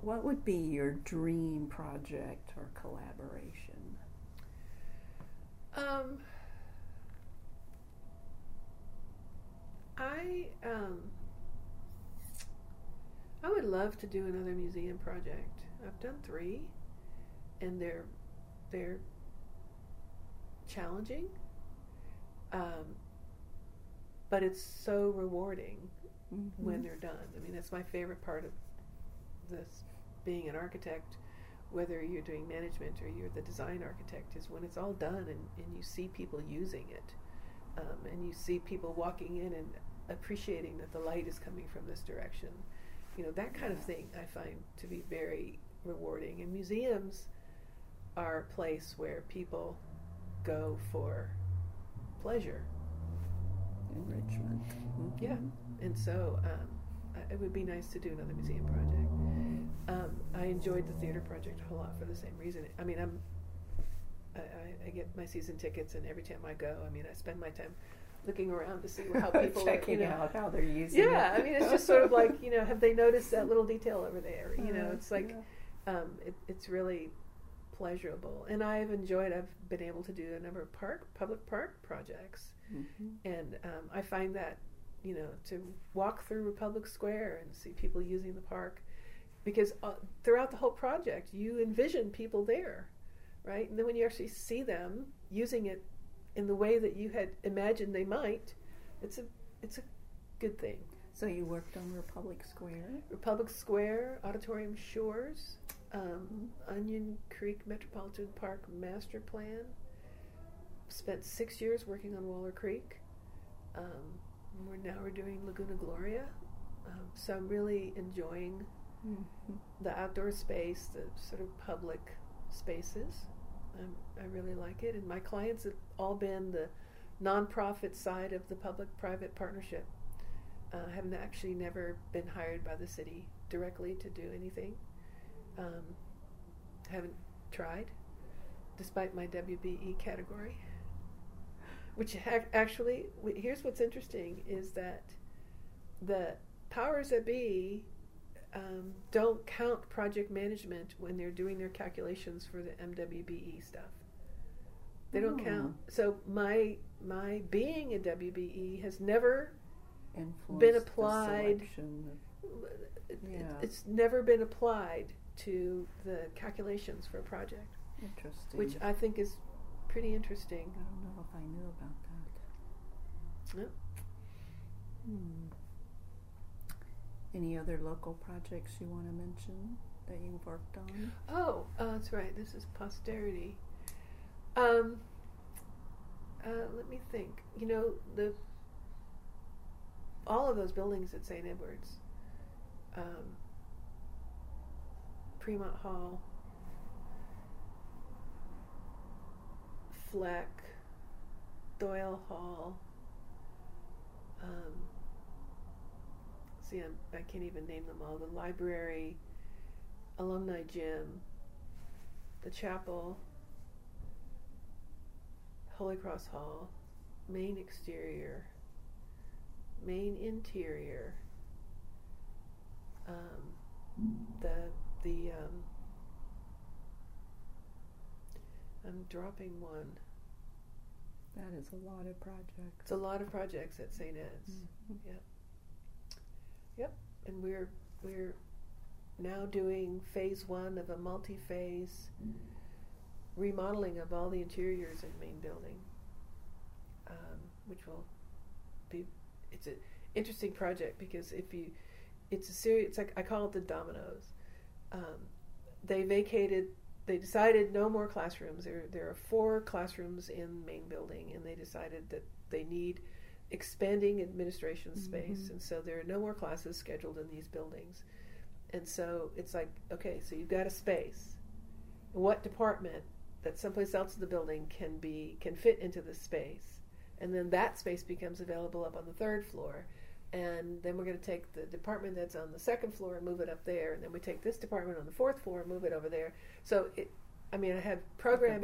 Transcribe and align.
what 0.00 0.24
would 0.24 0.44
be 0.44 0.54
your 0.56 0.92
dream 0.92 1.66
project 1.68 2.52
or 2.56 2.68
collaboration? 2.80 3.96
Um, 5.76 6.18
I 9.96 10.46
um, 10.64 10.98
I 13.42 13.48
would 13.50 13.64
love 13.64 13.98
to 13.98 14.06
do 14.06 14.26
another 14.26 14.54
museum 14.54 14.98
project. 14.98 15.62
I've 15.86 15.98
done 16.00 16.18
three, 16.22 16.60
and 17.60 17.80
they're 17.80 18.04
they're 18.70 18.98
challenging, 20.68 21.26
um, 22.52 22.84
but 24.30 24.42
it's 24.42 24.62
so 24.62 25.10
rewarding 25.10 25.88
Mhm. 26.32 26.50
when 26.58 26.82
they're 26.82 26.96
done. 26.96 27.16
I 27.36 27.40
mean, 27.40 27.52
that's 27.54 27.72
my 27.72 27.82
favorite 27.82 28.20
part 28.22 28.44
of 28.44 28.50
this 29.48 29.84
being 30.24 30.48
an 30.48 30.56
architect, 30.56 31.16
whether 31.70 32.02
you're 32.02 32.22
doing 32.22 32.46
management 32.48 33.00
or 33.02 33.08
you're 33.08 33.30
the 33.34 33.42
design 33.42 33.82
architect, 33.82 34.36
is 34.36 34.48
when 34.50 34.64
it's 34.64 34.76
all 34.76 34.92
done 34.94 35.26
and, 35.28 35.40
and 35.56 35.76
you 35.76 35.82
see 35.82 36.08
people 36.08 36.40
using 36.48 36.84
it. 36.90 37.14
Um, 37.78 37.98
and 38.10 38.24
you 38.24 38.32
see 38.32 38.58
people 38.58 38.92
walking 38.96 39.36
in 39.36 39.52
and 39.54 39.68
appreciating 40.08 40.78
that 40.78 40.92
the 40.92 40.98
light 40.98 41.28
is 41.28 41.38
coming 41.38 41.66
from 41.72 41.82
this 41.86 42.00
direction. 42.00 42.48
You 43.16 43.24
know, 43.24 43.30
that 43.32 43.54
kind 43.54 43.72
of 43.72 43.82
thing 43.82 44.08
I 44.14 44.24
find 44.26 44.56
to 44.78 44.86
be 44.86 45.04
very 45.08 45.58
rewarding. 45.84 46.40
And 46.40 46.52
museums 46.52 47.28
are 48.16 48.38
a 48.50 48.54
place 48.54 48.94
where 48.96 49.22
people 49.28 49.78
go 50.44 50.78
for 50.90 51.30
pleasure. 52.22 52.64
enrichment. 53.94 54.62
Yeah. 55.20 55.36
And 55.80 55.96
so 55.96 56.38
um, 56.44 56.68
it 57.30 57.40
would 57.40 57.52
be 57.52 57.62
nice 57.64 57.86
to 57.88 57.98
do 57.98 58.10
another 58.10 58.34
museum 58.34 58.64
project. 58.64 59.12
Um, 59.88 60.10
I 60.34 60.46
enjoyed 60.46 60.86
the 60.86 60.92
theater 61.00 61.20
project 61.20 61.60
a 61.60 61.64
whole 61.68 61.78
lot 61.78 61.96
for 61.98 62.04
the 62.04 62.14
same 62.14 62.36
reason. 62.38 62.64
I 62.78 62.84
mean, 62.84 62.98
I'm 62.98 63.18
I, 64.36 64.40
I, 64.40 64.86
I 64.86 64.90
get 64.90 65.08
my 65.16 65.24
season 65.24 65.56
tickets, 65.56 65.94
and 65.94 66.06
every 66.06 66.22
time 66.22 66.38
I 66.46 66.52
go, 66.54 66.76
I 66.86 66.90
mean, 66.90 67.04
I 67.10 67.14
spend 67.14 67.40
my 67.40 67.48
time 67.48 67.74
looking 68.26 68.50
around 68.50 68.82
to 68.82 68.88
see 68.88 69.04
how 69.14 69.30
people 69.30 69.64
checking 69.64 69.98
are, 69.98 70.02
you 70.02 70.08
know, 70.08 70.14
out 70.16 70.32
how 70.34 70.48
they're 70.50 70.62
using 70.62 71.02
Yeah, 71.04 71.34
it. 71.34 71.40
I 71.40 71.42
mean, 71.42 71.54
it's 71.54 71.70
just 71.70 71.86
sort 71.86 72.02
of 72.04 72.12
like 72.12 72.42
you 72.42 72.50
know, 72.50 72.64
have 72.64 72.80
they 72.80 72.92
noticed 72.94 73.30
that 73.30 73.48
little 73.48 73.64
detail 73.64 74.04
over 74.06 74.20
there? 74.20 74.54
You 74.58 74.72
know, 74.72 74.88
Uh, 74.90 74.92
it's 74.92 75.10
like 75.10 75.34
yeah. 75.86 75.94
um, 75.98 76.10
it, 76.24 76.34
it's 76.48 76.68
really 76.68 77.10
pleasurable, 77.72 78.46
and 78.48 78.62
I've 78.62 78.90
enjoyed. 78.90 79.32
I've 79.32 79.48
been 79.68 79.82
able 79.82 80.02
to 80.04 80.12
do 80.12 80.34
a 80.36 80.40
number 80.40 80.60
of 80.60 80.70
park 80.72 81.06
public 81.14 81.46
park 81.46 81.80
projects, 81.82 82.52
Mhm. 82.72 83.14
and 83.24 83.58
um, 83.64 83.88
I 83.92 84.02
find 84.02 84.34
that 84.36 84.58
you 85.02 85.14
know 85.14 85.28
to 85.48 85.62
walk 85.94 86.26
through 86.26 86.42
Republic 86.42 86.86
Square 86.86 87.40
and 87.42 87.54
see 87.54 87.70
people 87.70 88.02
using 88.02 88.34
the 88.34 88.40
park, 88.40 88.82
because 89.44 89.72
uh, 89.82 89.92
throughout 90.24 90.50
the 90.50 90.56
whole 90.56 90.70
project 90.70 91.32
you 91.32 91.60
envision 91.62 92.10
people 92.10 92.44
there, 92.44 92.88
right? 93.44 93.68
And 93.68 93.78
then 93.78 93.86
when 93.86 93.96
you 93.96 94.04
actually 94.04 94.28
see 94.28 94.62
them 94.62 95.06
using 95.30 95.66
it 95.66 95.84
in 96.36 96.46
the 96.46 96.54
way 96.54 96.78
that 96.78 96.96
you 96.96 97.08
had 97.08 97.30
imagined 97.44 97.94
they 97.94 98.04
might, 98.04 98.54
it's 99.02 99.18
a 99.18 99.24
it's 99.62 99.78
a 99.78 99.82
good 100.38 100.58
thing. 100.58 100.78
So 101.12 101.26
you 101.26 101.44
worked 101.44 101.76
on 101.76 101.92
Republic 101.92 102.44
Square. 102.48 103.02
Republic 103.10 103.50
Square, 103.50 104.20
Auditorium 104.22 104.76
Shores, 104.76 105.56
um, 105.92 106.48
Onion 106.68 107.18
Creek 107.28 107.66
Metropolitan 107.66 108.28
Park 108.36 108.62
Master 108.72 109.18
Plan. 109.18 109.64
Spent 110.90 111.24
six 111.24 111.60
years 111.60 111.86
working 111.88 112.16
on 112.16 112.24
Waller 112.26 112.52
Creek. 112.52 113.00
Um, 113.76 114.20
we're 114.66 114.76
now 114.76 114.98
we're 115.02 115.10
doing 115.10 115.44
Laguna 115.46 115.74
Gloria, 115.74 116.24
um, 116.86 117.00
so 117.14 117.34
I'm 117.34 117.48
really 117.48 117.92
enjoying 117.96 118.64
Mhm. 119.06 119.24
the 119.80 119.96
outdoor 119.98 120.30
space, 120.32 120.88
the 120.88 121.04
sort 121.16 121.40
of 121.42 121.56
public 121.58 122.00
spaces. 122.50 123.26
Um, 123.78 123.94
I 124.20 124.24
really 124.26 124.54
like 124.54 124.82
it, 124.82 124.94
and 124.94 125.06
my 125.06 125.20
clients 125.20 125.64
have 125.64 125.76
all 125.98 126.16
been 126.16 126.50
the 126.52 126.68
nonprofit 127.22 127.94
side 127.94 128.32
of 128.32 128.48
the 128.48 128.56
public-private 128.56 129.34
partnership. 129.34 129.86
Uh, 130.72 130.84
I 130.86 130.90
haven't 130.90 131.14
actually 131.14 131.54
never 131.54 131.96
been 132.12 132.26
hired 132.28 132.64
by 132.64 132.74
the 132.76 132.86
city 132.86 133.26
directly 133.48 133.94
to 133.96 134.10
do 134.10 134.32
anything. 134.32 134.76
Um, 135.56 135.96
haven't 136.88 137.14
tried, 137.52 137.90
despite 138.76 139.14
my 139.14 139.26
WBE 139.26 139.94
category. 139.98 140.56
Which 141.98 142.14
ha- 142.16 142.44
actually, 142.54 143.06
w- 143.16 143.40
here's 143.40 143.64
what's 143.64 143.80
interesting 143.80 144.42
is 144.48 144.70
that 144.72 145.02
the 146.00 146.36
powers 146.70 147.08
that 147.10 147.26
be 147.26 147.82
um, 148.54 148.92
don't 149.10 149.44
count 149.46 149.88
project 149.88 150.30
management 150.30 150.94
when 150.98 151.16
they're 151.16 151.32
doing 151.32 151.58
their 151.58 151.68
calculations 151.68 152.46
for 152.50 152.62
the 152.62 152.70
MWBE 152.82 153.62
stuff. 153.66 153.90
They 155.10 155.20
don't 155.20 155.40
Oh. 155.40 155.44
count. 155.44 155.76
So 155.88 156.16
my 156.26 156.76
my 157.04 157.42
being 157.50 157.94
a 157.94 157.98
WBE 157.98 158.80
has 158.82 159.00
never 159.00 159.52
Influenced 160.16 160.60
been 160.60 160.76
applied. 160.76 161.68
Yeah. 163.28 163.52
It's 163.62 163.84
never 163.86 164.22
been 164.22 164.42
applied 164.42 165.12
to 165.38 165.86
the 166.04 166.28
calculations 166.34 167.06
for 167.06 167.18
a 167.18 167.22
project, 167.22 167.76
interesting. 168.02 168.58
which 168.58 168.76
I 168.80 168.92
think 168.92 169.18
is 169.18 169.36
pretty 169.88 170.14
interesting. 170.14 170.70
I 170.76 170.82
don't 170.84 171.02
know 171.04 171.20
if 171.20 171.34
I 171.34 171.40
knew 171.40 171.64
about 171.78 171.96
that. 173.54 173.58
Yep. 173.58 173.70
Hmm. 175.06 175.48
Any 177.34 177.58
other 177.58 177.78
local 177.82 178.14
projects 178.14 178.72
you 178.80 178.86
want 178.86 179.06
to 179.06 179.12
mention 179.12 179.78
that 180.06 180.18
you've 180.24 180.44
worked 180.46 180.76
on? 180.76 181.12
Oh, 181.28 181.66
uh, 181.78 181.92
that's 181.92 182.12
right. 182.12 182.34
This 182.36 182.54
is 182.54 182.66
posterity. 182.78 183.54
Um, 184.56 184.96
uh, 186.44 186.66
let 186.76 186.88
me 186.88 187.00
think. 187.10 187.42
You 187.58 187.66
know 187.66 187.92
the 188.16 188.32
all 190.26 190.50
of 190.50 190.56
those 190.56 190.72
buildings 190.72 191.14
at 191.14 191.24
St. 191.24 191.46
Edwards, 191.46 191.92
um, 192.96 193.36
Fremont 195.40 195.74
Hall, 195.82 196.20
Fleck, 200.10 200.48
Doyle 201.78 202.18
Hall. 202.28 202.78
Um, 204.42 204.72
see, 206.62 206.78
I'm, 206.78 206.94
I 207.12 207.22
can't 207.30 207.44
even 207.44 207.66
name 207.66 207.84
them 207.86 207.98
all. 208.02 208.18
The 208.18 208.34
library, 208.34 209.16
alumni 210.18 210.62
gym, 210.62 211.20
the 212.42 212.50
chapel, 212.50 213.18
Holy 215.76 215.96
Cross 215.96 216.26
Hall, 216.32 216.68
main 217.28 217.58
exterior, 217.58 218.46
main 219.84 220.16
interior, 220.16 221.14
um, 223.06 223.14
the 224.40 224.54
the 225.02 225.30
um, 225.30 225.62
I'm 228.88 229.04
dropping 229.10 229.60
one. 229.60 229.92
That 231.36 231.56
is 231.58 231.72
a 231.72 231.76
lot 231.88 232.06
of 232.06 232.18
projects. 232.20 232.80
It's 232.80 232.90
a 232.90 232.96
lot 232.96 233.20
of 233.20 233.30
projects 233.30 233.78
at 233.80 233.94
St. 233.94 234.16
Ed's. 234.16 234.62
Mhm. 234.90 235.16
Yep, 236.78 236.92
and 237.26 237.42
we're 237.42 237.68
we're 238.02 238.34
now 239.18 239.46
doing 239.46 240.00
phase 240.14 240.48
one 240.48 240.78
of 240.78 240.90
a 240.90 240.96
multi-phase 240.96 242.08
remodeling 243.36 243.98
of 243.98 244.12
all 244.12 244.30
the 244.30 244.40
interiors 244.40 245.02
in 245.02 245.10
the 245.12 245.26
main 245.26 245.38
building, 245.40 245.78
um, 247.08 247.38
which 247.66 247.86
will 247.86 248.04
be 248.90 249.06
it's 249.52 249.66
an 249.66 249.76
interesting 250.14 250.52
project 250.52 250.98
because 250.98 251.32
if 251.32 251.52
you 251.52 251.70
it's 252.30 252.48
a 252.48 252.52
series 252.52 252.88
it's 252.88 252.98
like 252.98 253.12
I 253.16 253.22
call 253.22 253.46
it 253.46 253.52
the 253.52 253.60
dominoes. 253.60 254.32
Um, 254.92 255.28
they 255.84 256.02
vacated. 256.02 256.68
They 257.08 257.16
decided 257.16 257.72
no 257.72 257.88
more 257.88 258.06
classrooms. 258.06 258.66
There 258.66 258.84
there 258.92 259.08
are 259.08 259.14
four 259.14 259.62
classrooms 259.62 260.28
in 260.28 260.62
main 260.66 260.86
building, 260.88 261.32
and 261.34 261.42
they 261.44 261.54
decided 261.54 262.10
that 262.10 262.22
they 262.50 262.64
need 262.64 263.00
expanding 263.50 264.20
administration 264.20 264.94
space, 264.94 265.46
Mhm. 265.46 265.52
and 265.52 265.62
so 265.62 265.80
there 265.80 265.98
are 265.98 266.04
no 266.04 266.20
more 266.20 266.34
classes 266.34 266.76
scheduled 266.76 267.18
in 267.18 267.30
these 267.30 267.48
buildings. 267.48 268.04
And 268.74 268.86
so 268.86 269.32
it's 269.36 269.54
like, 269.54 269.70
okay, 269.90 270.20
so 270.20 270.34
you've 270.36 270.48
got 270.50 270.66
a 270.66 270.70
space. 270.70 271.38
What 272.12 272.42
department 272.42 273.04
that 273.40 273.58
someplace 273.58 273.94
else 273.94 274.14
in 274.14 274.20
the 274.20 274.26
building 274.26 274.66
can 274.66 274.98
be 274.98 275.38
can 275.40 275.56
fit 275.56 275.78
into 275.78 276.02
this 276.02 276.20
space, 276.20 276.82
and 277.16 277.34
then 277.34 277.48
that 277.48 277.78
space 277.78 278.02
becomes 278.02 278.42
available 278.42 278.84
up 278.84 278.94
on 278.94 279.06
the 279.06 279.14
third 279.14 279.46
floor. 279.46 279.86
And 280.32 280.82
then 280.82 280.96
we're 280.96 281.04
going 281.04 281.18
to 281.18 281.24
take 281.24 281.52
the 281.54 281.62
department 281.62 282.14
that's 282.16 282.36
on 282.36 282.52
the 282.52 282.58
second 282.58 282.94
floor 282.94 283.16
and 283.16 283.24
move 283.24 283.40
it 283.40 283.48
up 283.48 283.64
there, 283.64 283.94
and 283.94 284.02
then 284.02 284.12
we 284.12 284.20
take 284.20 284.42
this 284.42 284.58
department 284.58 284.98
on 284.98 285.06
the 285.06 285.12
fourth 285.12 285.40
floor 285.42 285.60
and 285.60 285.68
move 285.68 285.84
it 285.84 285.92
over 285.92 286.08
there. 286.08 286.34
So 286.64 286.88
it, 286.96 287.10
I 287.52 287.56
mean, 287.56 287.76
I 287.76 287.80
have 287.80 287.98
programming. 288.18 288.56